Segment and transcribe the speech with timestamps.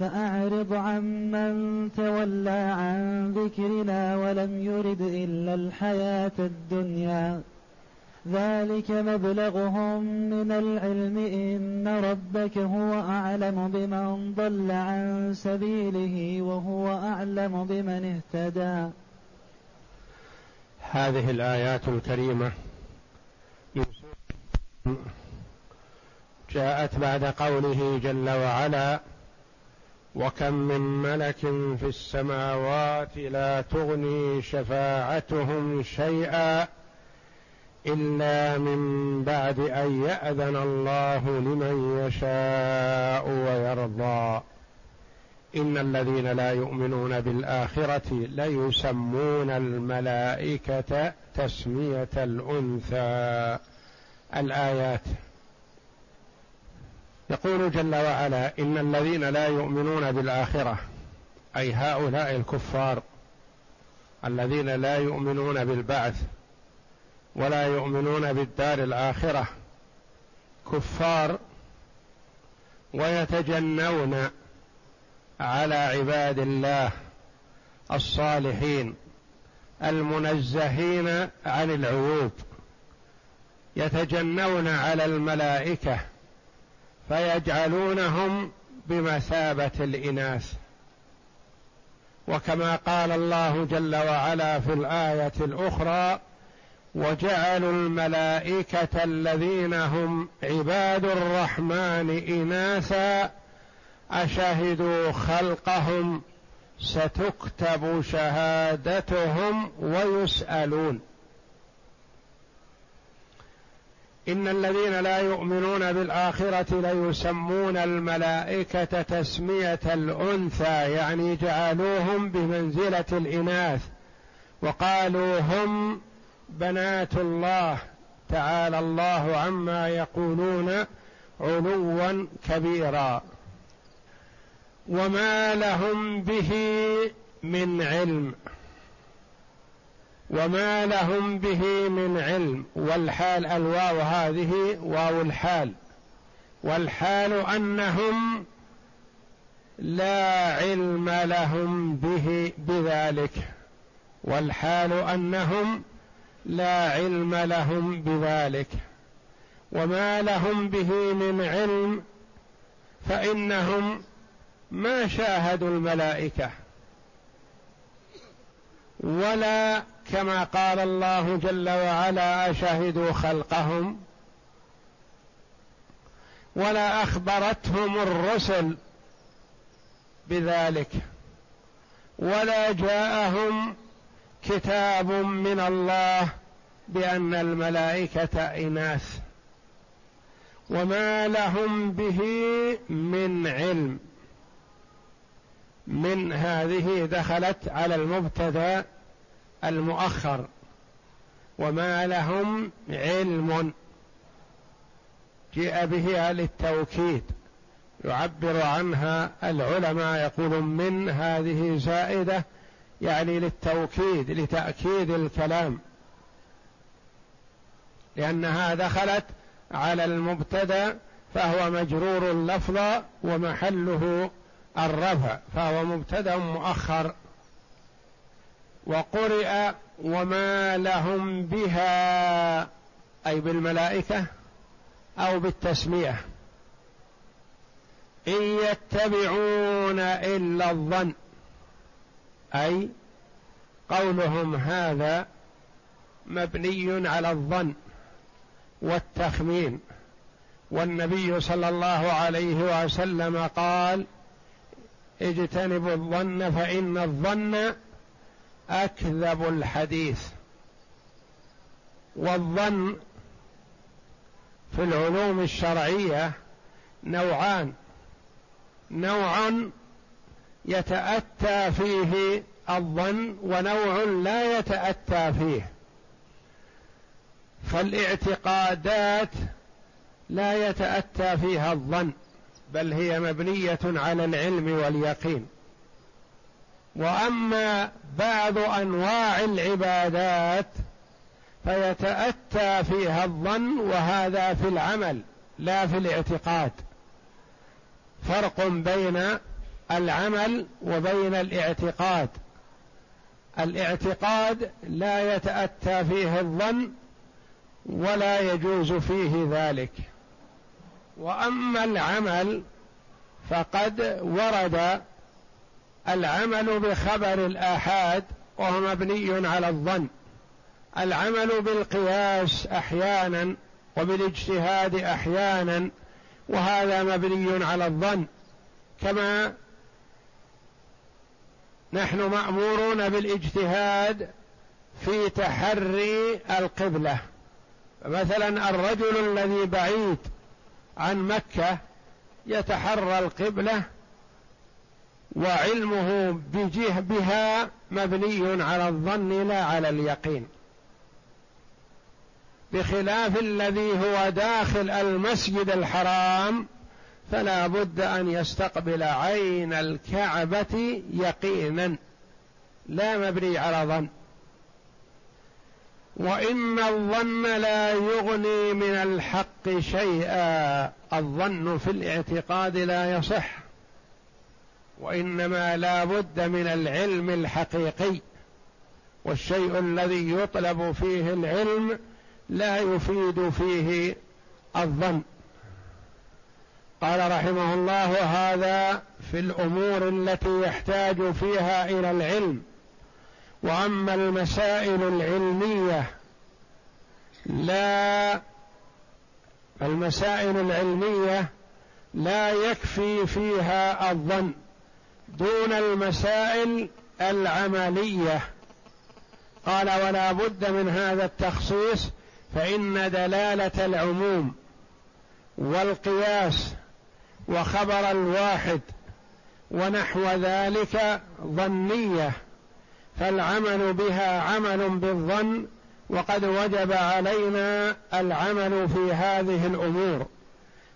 [0.00, 1.52] فأعرض عمن
[1.96, 7.40] تولى عن ذكرنا ولم يرد إلا الحياة الدنيا.
[8.28, 18.20] ذلك مبلغهم من العلم إن ربك هو أعلم بمن ضل عن سبيله وهو أعلم بمن
[18.34, 18.90] اهتدى.
[20.90, 22.52] هذه الآيات الكريمة
[26.50, 29.00] جاءت بعد قوله جل وعلا
[30.14, 31.36] وكم من ملك
[31.80, 36.68] في السماوات لا تغني شفاعتهم شيئا
[37.86, 44.42] إلا من بعد أن يأذن الله لمن يشاء ويرضى.
[45.56, 53.58] إن الذين لا يؤمنون بالآخرة ليسمون الملائكة تسمية الأنثى.
[54.36, 55.02] الآيات
[57.30, 60.78] يقول جل وعلا إن الذين لا يؤمنون بالآخرة
[61.56, 63.02] أي هؤلاء الكفار
[64.24, 66.22] الذين لا يؤمنون بالبعث
[67.36, 69.48] ولا يؤمنون بالدار الآخرة
[70.72, 71.38] كفار
[72.94, 74.30] ويتجنون
[75.40, 76.90] على عباد الله
[77.92, 78.94] الصالحين
[79.82, 81.08] المنزهين
[81.46, 82.30] عن العيوب
[83.76, 86.00] يتجنون على الملائكة
[87.10, 88.50] فيجعلونهم
[88.86, 90.52] بمثابة الإناث.
[92.28, 96.20] وكما قال الله جل وعلا في الآية الأخرى
[96.94, 103.30] وجعلوا الملائكة الذين هم عباد الرحمن إناثا
[104.10, 106.22] أشهدوا خلقهم
[106.80, 111.00] ستكتب شهادتهم ويسألون.
[114.28, 123.80] إن الذين لا يؤمنون بالآخرة ليسمون الملائكة تسمية الأنثى يعني جعلوهم بمنزلة الإناث
[124.62, 126.00] وقالوا هم
[126.48, 127.78] بنات الله.
[128.28, 130.84] تعالى الله عما يقولون
[131.40, 133.22] علوا كبيرا.
[134.88, 136.50] وما لهم به
[137.42, 138.34] من علم.
[140.30, 142.64] وما لهم به من علم.
[142.76, 145.72] والحال الواو هذه واو الحال.
[146.62, 148.44] والحال أنهم
[149.78, 153.32] لا علم لهم به بذلك.
[154.24, 155.82] والحال أنهم
[156.46, 158.68] لا علم لهم بذلك.
[159.72, 162.02] وما لهم به من علم
[163.08, 164.02] فإنهم
[164.70, 166.50] ما شاهدوا الملائكة.
[169.00, 174.00] ولا كما قال الله جل وعلا أشهدوا خلقهم
[176.56, 178.76] ولا أخبرتهم الرسل
[180.28, 180.90] بذلك
[182.18, 183.74] ولا جاءهم
[184.42, 186.28] كتاب من الله
[186.88, 189.18] بأن الملائكة إناث
[190.70, 192.20] وما لهم به
[192.88, 193.98] من علم
[195.90, 198.84] من هذه دخلت على المبتدأ
[199.64, 200.44] المؤخر
[201.58, 203.72] وما لهم علم.
[205.54, 207.22] جيء بها للتوكيد
[208.04, 212.44] يعبر عنها العلماء يقولون من هذه زائدة
[213.00, 215.78] يعني للتوكيد لتأكيد الكلام.
[218.16, 219.24] لأنها دخلت
[219.70, 220.98] على المبتدأ
[221.34, 224.30] فهو مجرور لفظا ومحله
[224.78, 227.14] الرفع فهو مبتدا مؤخر.
[228.86, 229.72] وقرئ
[230.04, 232.60] وما لهم بها
[233.26, 234.24] أي بالملائكة
[235.18, 236.20] أو بالتسمية.
[238.28, 241.12] إن يتبعون إلا الظن
[242.54, 242.88] أي
[243.88, 245.26] قولهم هذا
[246.26, 247.74] مبني على الظن
[248.82, 249.80] والتخمين.
[250.70, 254.06] والنبي صلى الله عليه وسلم قال
[255.22, 257.74] اجتنبوا الظن فإن الظن
[258.70, 260.26] أكذب الحديث.
[262.16, 262.96] والظن
[264.76, 266.32] في العلوم الشرعية
[267.04, 267.72] نوعان.
[268.90, 269.50] نوع
[270.64, 275.72] يتأتى فيه الظن ونوع لا يتأتى فيه.
[277.64, 279.30] فالاعتقادات
[280.30, 282.12] لا يتأتى فيها الظن.
[282.74, 285.46] بل هي مبنية على العلم واليقين.
[286.96, 290.66] وأما بعض أنواع العبادات
[291.64, 295.20] فيتأتى فيها الظن وهذا في العمل
[295.58, 296.72] لا في الاعتقاد.
[298.28, 299.38] فرق بين
[299.90, 302.28] العمل وبين الاعتقاد.
[303.58, 306.90] الاعتقاد لا يتأتى فيه الظن
[307.86, 309.92] ولا يجوز فيه ذلك.
[311.20, 312.62] وأما العمل
[313.50, 315.02] فقد ورد
[316.08, 318.24] العمل بخبر الآحاد
[318.58, 320.06] وهو مبني على الظن.
[320.98, 323.56] العمل بالقياس أحيانا
[323.96, 325.90] وبالاجتهاد أحيانا
[326.48, 328.26] وهذا مبني على الظن.
[329.02, 329.54] كما
[331.92, 334.30] نحن مأمورون بالاجتهاد
[335.04, 337.18] في تحري القبلة.
[338.04, 340.18] مثلا الرجل الذي بعيد
[341.00, 341.78] عن مكة
[342.46, 343.82] يتحرى القبلة
[345.36, 350.46] وعلمه بجه بها مبني على الظن لا على اليقين.
[352.72, 356.66] بخلاف الذي هو داخل المسجد الحرام
[357.32, 361.96] فلا بد أن يستقبل عين الكعبة يقينا.
[362.88, 364.08] لا مبني على ظن.
[366.16, 373.58] وإن الظن لا يغني من الحق شيئا الظن في الاعتقاد لا يصح
[375.00, 378.20] وإنما لا بد من العلم الحقيقي
[379.24, 381.98] والشيء الذي يطلب فيه العلم
[382.48, 384.16] لا يفيد فيه
[384.76, 385.22] الظن.
[387.00, 392.62] قال رحمه الله هذا في الأمور التي يحتاج فيها إلى العلم.
[393.62, 396.10] وأما المسائل العلمية
[397.46, 398.40] لا
[399.82, 401.48] المسائل العلمية
[402.14, 404.52] لا يكفي فيها الظن
[405.28, 406.88] دون المسائل
[407.20, 408.40] العملية.
[409.66, 412.08] قال ولا بد من هذا التخصيص
[412.54, 414.54] فإن دلالة العموم
[415.58, 416.74] والقياس
[417.48, 418.80] وخبر الواحد
[419.70, 422.32] ونحو ذلك ظنية.
[423.20, 425.66] فالعمل بها عمل بالظن
[426.10, 430.26] وقد وجب علينا العمل في هذه الأمور.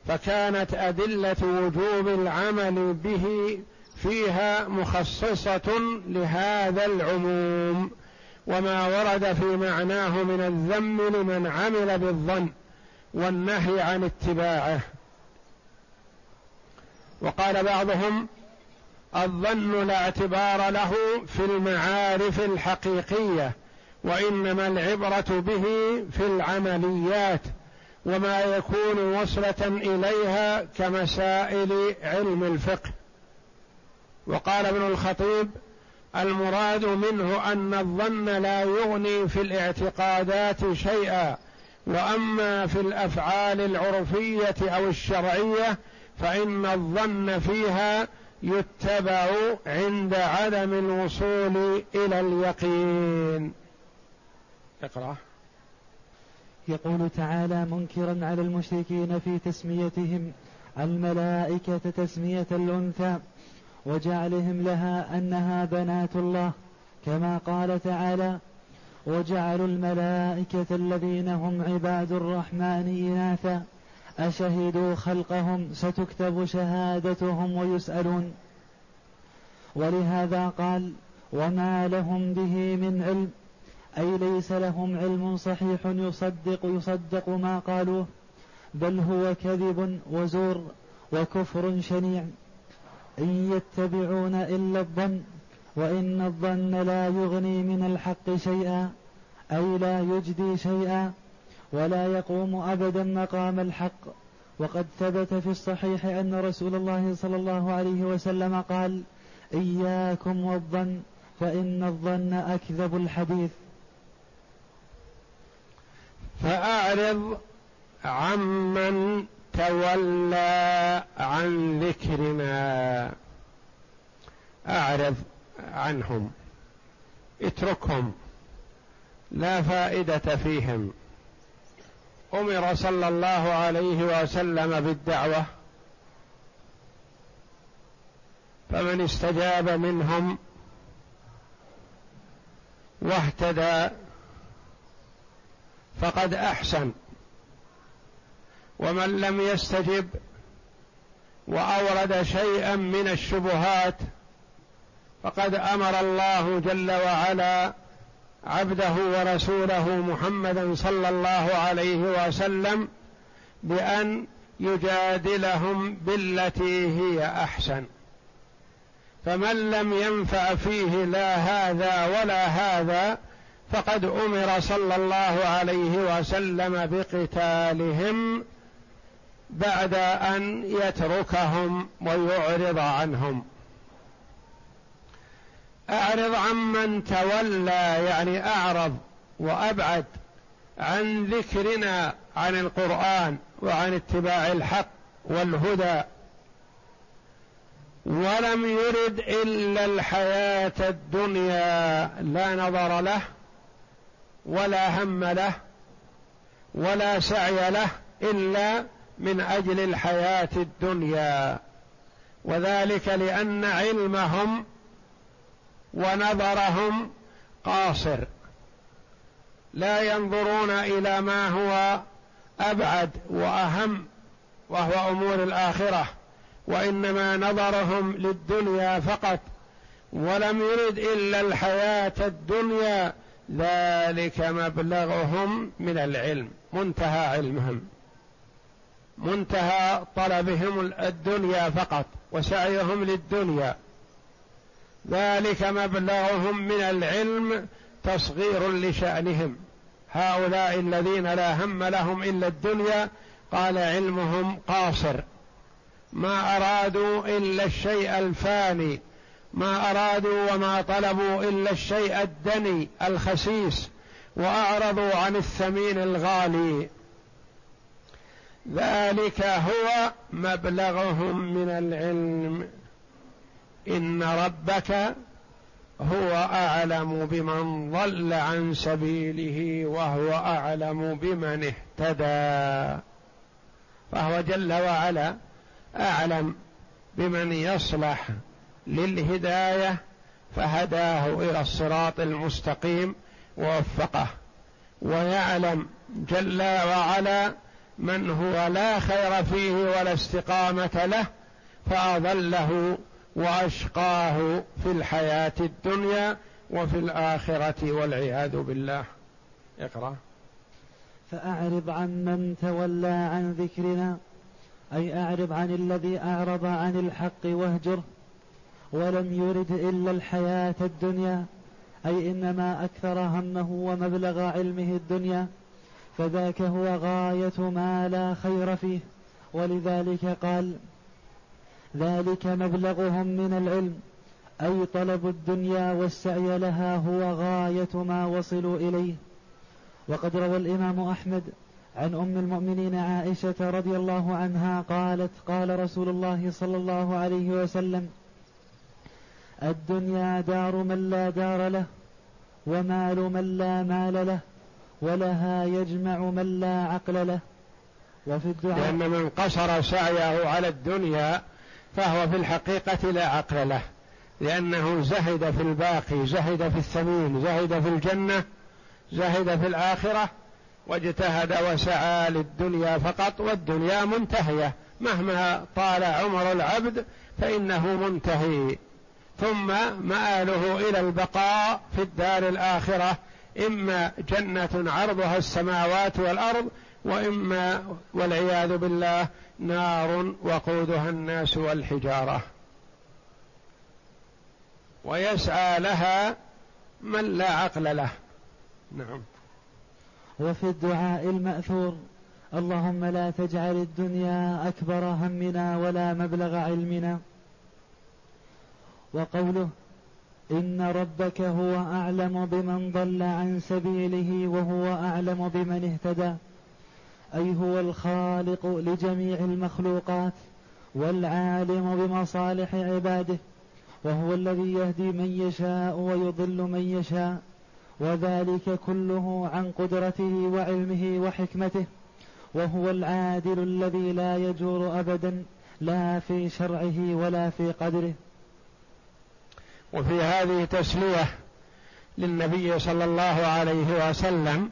[0.08, 3.58] فكانت أدلة وجوب العمل به
[3.96, 5.72] فيها مخصصة
[6.08, 7.90] لهذا العموم.
[8.46, 12.48] وما ورد في معناه من الذم لمن عمل بالظن
[13.14, 14.80] والنهي عن اتباعه.
[17.20, 18.28] وقال بعضهم
[19.16, 20.92] الظن لا اعتبار له
[21.26, 23.52] في المعارف الحقيقية
[24.04, 25.64] وإنما العبرة به
[26.12, 27.40] في العمليات
[28.06, 32.90] وما يكون وصلة إليها كمسائل علم الفقه.
[34.26, 35.50] وقال ابن الخطيب
[36.16, 41.36] المراد منه أن الظن لا يغني في الاعتقادات شيئا
[41.86, 45.78] وأما في الأفعال العرفية أو الشرعية
[46.20, 48.08] فإن الظن فيها
[48.44, 49.26] يتبع
[49.66, 53.52] عند عدم الوصول إلى اليقين.
[54.82, 55.16] اقرأ.
[56.68, 60.32] يقول تعالى منكرا على المشركين في تسميتهم
[60.78, 63.16] الملائكة تسمية الأنثى
[63.86, 66.52] وجعلهم لها أنها بنات الله
[67.06, 68.38] كما قال تعالى
[69.06, 73.62] وجعلوا الملائكة الذين هم عباد الرحمن إناثا
[74.18, 78.32] أشهدوا خلقهم؟ ستكتب شهادتهم ويسألون.
[79.76, 80.92] ولهذا قال
[81.32, 83.30] وما لهم به من علم.
[83.98, 88.06] أي ليس لهم علم صحيح يصدق يصدق ما قالوه
[88.74, 90.62] بل هو كذب وزور
[91.12, 92.24] وكفر شنيع.
[93.18, 95.20] إن يتبعون إلا الظن
[95.76, 98.90] وإن الظن لا يغني من الحق شيئا
[99.52, 101.12] أي لا يجدي شيئا.
[101.74, 104.00] ولا يقوم أبدا مقام الحق.
[104.58, 109.02] وقد ثبت في الصحيح أن رسول الله صلى الله عليه وسلم قال
[109.54, 111.00] إياكم والظن
[111.40, 113.50] فإن الظن أكذب الحديث.
[116.42, 117.38] فأعرض
[118.04, 123.12] عمن تولى عن ذكرنا.
[124.68, 125.14] أعرض
[125.74, 126.30] عنهم.
[127.42, 128.12] اتركهم.
[129.32, 130.92] لا فائدة فيهم.
[132.34, 135.44] أمر صلى الله عليه وسلم بالدعوة.
[138.70, 140.38] فمن استجاب منهم
[143.02, 143.94] واهتدى
[146.00, 146.92] فقد أحسن.
[148.78, 150.08] ومن لم يستجب
[151.48, 153.98] وأورد شيئا من الشبهات
[155.22, 157.72] فقد أمر الله جل وعلا
[158.46, 162.88] عبده ورسوله محمدا صلى الله عليه وسلم
[163.62, 164.26] بأن
[164.60, 167.84] يجادلهم بالتي هي أحسن.
[169.24, 173.18] فمن لم ينفع فيه لا هذا ولا هذا
[173.72, 178.44] فقد أمر صلى الله عليه وسلم بقتالهم
[179.50, 183.44] بعد أن يتركهم ويعرض عنهم.
[185.90, 188.96] أعرض عمن تولى يعني أعرض
[189.38, 190.04] وأبعد
[190.78, 194.88] عن ذكرنا عن القرآن وعن اتباع الحق
[195.24, 196.02] والهدى.
[198.06, 203.20] ولم يرد إلا الحياة الدنيا لا نظر له
[204.46, 205.52] ولا هم له
[206.74, 207.88] ولا سعي له
[208.22, 208.84] إلا
[209.18, 211.58] من أجل الحياة الدنيا.
[212.44, 214.64] وذلك لأن علمهم
[215.94, 217.10] ونظرهم
[217.64, 218.18] قاصر.
[219.74, 222.00] لا ينظرون إلى ما هو
[222.60, 224.04] أبعد وأهم
[224.68, 226.06] وهو أمور الآخرة
[226.66, 229.40] وإنما نظرهم للدنيا فقط
[230.12, 233.12] ولم يرد إلا الحياة الدنيا.
[233.52, 237.88] ذلك مبلغهم من العلم منتهى علمهم
[239.18, 243.76] منتهى طلبهم الدنيا فقط وسعيهم للدنيا.
[245.10, 247.68] ذلك مبلغهم من العلم
[248.04, 249.56] تصغير لشأنهم.
[250.10, 253.10] هؤلاء الذين لا هم لهم إلا الدنيا
[253.52, 255.20] قال علمهم قاصر.
[256.12, 259.00] ما أرادوا إلا الشيء الفاني
[259.54, 263.90] ما أرادوا وما طلبوا إلا الشيء الدني الخسيس
[264.36, 266.88] وأعرضوا عن الثمين الغالي.
[268.74, 272.68] ذلك هو مبلغهم من العلم.
[273.88, 275.14] إن ربك
[276.00, 283.02] هو أعلم بمن ضل عن سبيله وهو أعلم بمن اهتدى.
[284.12, 285.36] فهو جل وعلا
[285.96, 286.54] أعلم
[287.14, 288.28] بمن يصلح
[288.86, 289.96] للهداية
[290.56, 293.14] فهداه إلى الصراط المستقيم
[293.56, 294.26] ووفقه.
[295.02, 297.52] ويعلم جل وعلا
[297.98, 301.26] من هو لا خير فيه ولا استقامة له
[301.90, 302.98] فأضله
[303.36, 306.36] وأشقاه في الحياة الدنيا
[306.70, 309.04] وفي الآخرة والعياذ بالله.
[309.80, 310.16] اقرأ.
[311.30, 314.16] فأعرض عن من تولى عن ذكرنا
[314.92, 318.02] أي أعرض عن الذي أعرض عن الحق واهجره
[318.92, 321.44] ولم يرد إلا الحياة الدنيا
[322.06, 325.46] أي إنما أكثر همه ومبلغ علمه الدنيا
[326.18, 328.98] فذاك هو غاية ما لا خير فيه.
[329.52, 330.76] ولذلك قال
[331.96, 333.94] ذلك مبلغهم من العلم
[334.60, 339.14] أي طلب الدنيا والسعي لها هو غاية ما وصلوا إليه.
[340.08, 341.42] وقد روى الإمام أحمد
[341.96, 348.08] عن أم المؤمنين عائشة رضي الله عنها قالت قال رسول الله صلى الله عليه وسلم
[349.62, 351.84] الدنيا دار من لا دار له
[352.66, 354.38] ومال من لا مال له
[355.02, 357.38] ولها يجمع من لا عقل له.
[358.26, 361.42] وفي الدعاء لأن من قصر سعيه على الدنيا
[361.96, 363.82] فهو في الحقيقة لا عقل له
[364.40, 368.44] لأنه زهد في الباقي زهد في الثمين زهد في الجنة
[369.12, 370.30] زهد في الآخرة
[370.86, 374.74] واجتهد وسعى للدنيا فقط والدنيا منتهية.
[375.00, 377.04] مهما طال عمر العبد
[377.40, 378.78] فإنه منتهي.
[379.40, 379.66] ثم
[380.00, 383.18] مآله إلى البقاء في الدار الآخرة
[383.66, 386.68] إما جنة عرضها السماوات والأرض
[387.04, 387.82] وإما
[388.14, 392.42] والعياذ بالله نار وقودها الناس والحجارة.
[395.04, 396.36] ويسعى لها
[397.00, 398.10] من لا عقل له.
[398.92, 399.22] نعم.
[400.40, 401.96] وفي الدعاء المأثور
[402.54, 407.18] اللهم لا تجعل الدنيا أكبر همنا ولا مبلغ علمنا.
[409.12, 409.68] وقوله
[410.50, 416.34] إن ربك هو أعلم بمن ضل عن سبيله وهو أعلم بمن اهتدى.
[417.34, 420.32] أي هو الخالق لجميع المخلوقات
[420.94, 423.36] والعالم بمصالح عباده
[424.04, 427.42] وهو الذي يهدي من يشاء ويضل من يشاء
[428.00, 431.84] وذلك كله عن قدرته وعلمه وحكمته
[432.54, 435.44] وهو العادل الذي لا يجور ابدا
[435.80, 438.12] لا في شرعه ولا في قدره.
[439.92, 441.26] وفي هذه تسلية
[442.18, 444.70] للنبي صلى الله عليه وسلم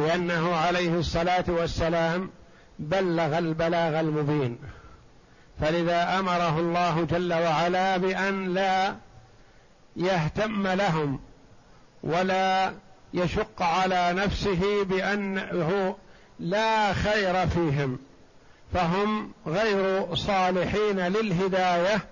[0.00, 2.30] بانه عليه الصلاة والسلام
[2.78, 4.58] بلغ البلاغ المبين.
[5.60, 8.94] فلذا أمره الله جل وعلا بأن لا
[9.96, 11.20] يهتم لهم
[12.02, 12.72] ولا
[13.14, 15.96] يشق على نفسه بانه
[16.38, 17.98] لا خير فيهم
[18.74, 22.04] فهم غير صالحين للهداية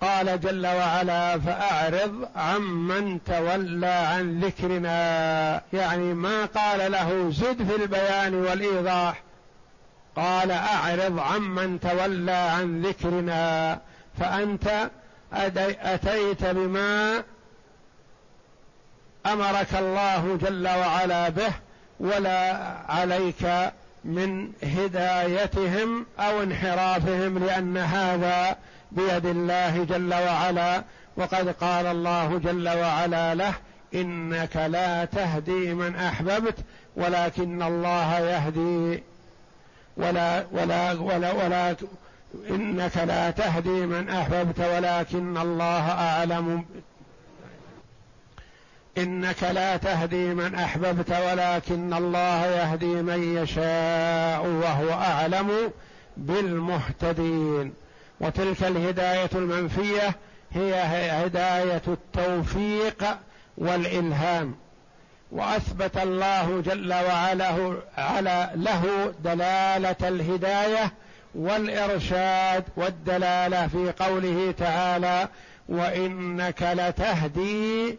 [0.00, 5.62] قال جل وعلا فأعرض عمن تولى عن ذكرنا.
[5.72, 9.22] يعني ما قال له زد في البيان والإيضاح.
[10.16, 13.78] قال أعرض عمن تولى عن ذكرنا.
[14.20, 14.90] فأنت
[15.32, 17.22] أتيت بما
[19.26, 21.52] أمرك الله جل وعلا به
[22.00, 22.56] ولا
[22.88, 23.72] عليك
[24.04, 28.56] من هدايتهم أو انحرافهم لأن هذا
[28.92, 30.84] بيد الله جل وعلا.
[31.16, 33.54] وقد قال الله جل وعلا له
[33.94, 36.56] إنك لا تهدي من أحببت
[36.96, 39.02] ولكن الله يهدي.
[39.96, 41.76] ولا ولا ولا ولا
[42.50, 46.64] إنك لا تهدي من أحببت ولكن الله أعلم
[48.98, 55.72] إنك لا تهدي من أحببت ولكن الله يهدي من يشاء وهو أعلم
[56.16, 57.72] بالمهتدين.
[58.20, 60.14] وتلك الهداية المنفية
[60.52, 60.74] هي
[61.10, 63.04] هداية التوفيق
[63.58, 64.54] والإلهام.
[65.32, 70.92] وأثبت الله جل وعلا على له دلالة الهداية
[71.34, 75.28] والإرشاد والدلالة في قوله تعالى
[75.68, 77.98] وإنك لتهدي